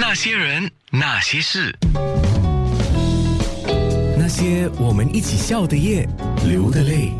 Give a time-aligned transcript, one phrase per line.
[0.00, 1.76] 那些人，那些事，
[4.16, 6.08] 那些我们一起笑的夜，
[6.46, 7.12] 流的泪。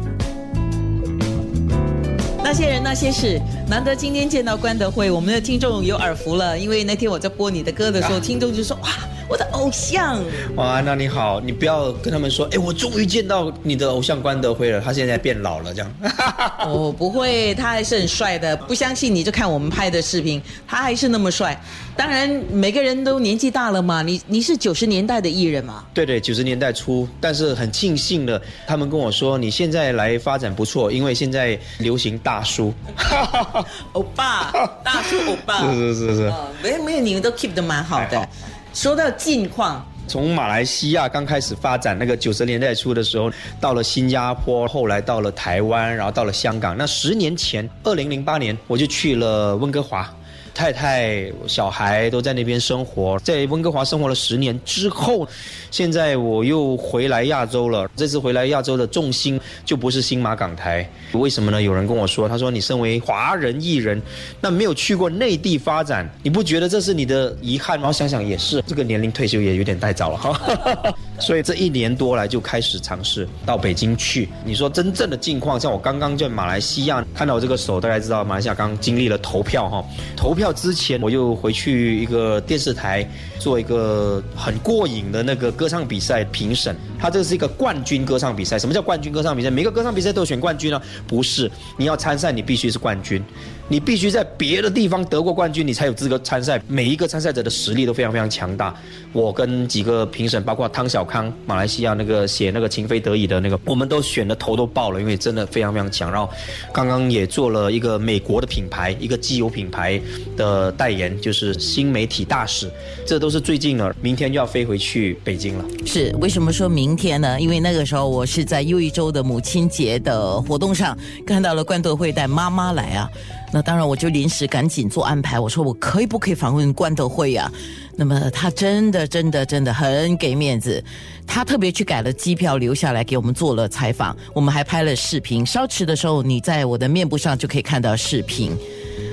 [2.40, 8.88] 那些人那些事，难得今天见到关德辉，我们的听众有耳福了，因为那天我在播你的歌的时候，听众就说哇。
[9.28, 10.18] 我的偶像，
[10.56, 15.92] 哇，安娜你好，你不要跟他们说，哎，我终于见到你的偶像关德辉了，他现在变老了这样。
[16.64, 21.60] 哦，不会，他还是很帅的，不相信你就看我们拍的视频，他还是那么帅。
[21.94, 25.84] 当然，每个人都年纪大了嘛，你你是九十年代的艺人嘛？
[25.92, 32.72] 对对，九十年代初，但是很庆幸的，他们跟我说你现在来发展不错，因为现在流行大叔，
[33.92, 34.50] 欧巴，
[34.82, 38.28] 大叔欧巴，是是是是，没有没有，你们都 keep 的蛮好的。
[38.74, 46.76] 说到近况，从马来西亚刚开始发展，那个九十年代初的时候，到了新加坡，后来到了台湾，然后到了香港。
[46.76, 50.08] 那十年前，二零零八年，我就去了温哥华。
[50.58, 55.24] 太太、小孩都在那边生活，在温哥华生活了十年之后，
[55.70, 57.88] 现在我又回来亚洲了。
[57.94, 61.62] 这次回来亚洲的重心就不是新马港台，为什么呢？
[61.62, 64.02] 有人跟我说，他说你身为华人艺人，
[64.40, 67.92] 那没有去过内地发展，你不觉得这是你的遗憾吗？
[67.92, 70.92] 想想也是，这个年龄退休也有点太早了哈。
[71.18, 74.28] 所以这一年多来就开始尝试到北京去。
[74.44, 79.84] 你说真正的境况，像我刚刚在马来西亚看到我这个手，大家知道马来西亚刚经历了投票哈，
[80.16, 80.52] 投票。
[80.52, 83.08] 之前我又回去一个电视台
[83.38, 88.58] 做一个很过瘾的那个歌唱比赛评审，他这是一个冠军歌唱比赛。
[88.58, 89.50] 什么叫冠军歌唱比赛？
[89.50, 90.80] 每个歌唱比赛都选冠军啊？
[91.06, 93.22] 不是，你要参赛，你必须是冠军。
[93.70, 96.58] 你必须在别的地方得过冠军，你才有资格参赛。
[96.66, 98.74] 每一个参赛者的实力都非常非常强大。
[99.12, 106.12] 我跟几个评审，包括汤小康，马来西亚那个写那个情非得已的那个，我们都选的头都爆了，因为真的非常非常强。
[106.12, 106.30] 然后
[106.72, 110.00] 刚刚也做了一个美国的品牌，一个机油品牌
[110.36, 112.70] 的代言，就是新媒体大使。
[113.06, 115.64] 这都是最近了，明天就要飞回去北京了。
[115.86, 117.40] 是为什么说明天呢？
[117.40, 123.08] 因为那个时候我是在又一周的母亲节的活动上看到了关德会带妈妈来啊。
[123.50, 125.40] 那当然，我就临时赶紧做安排。
[125.40, 127.50] 我说我可以不可以访问关德辉呀？
[127.96, 130.84] 那么他真的真的真的很给面子，
[131.26, 135.44] 他特别去改了机票留下来给我们做了采访，我们还拍了视频。
[135.44, 138.56] 稍迟的时候，你在我的面部上就可以看到视频。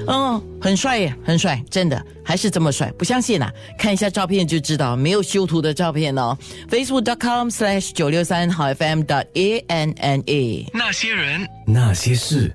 [0.07, 2.91] 嗯，很帅耶，很帅，真的还是这么帅？
[2.97, 3.51] 不相信啊？
[3.78, 6.38] 看一下照片就知道，没有修图的照片哦。
[6.69, 10.69] Facebook.com/slash 九六三好 FM 的 A N N A。
[10.73, 12.44] 那些人，那些事。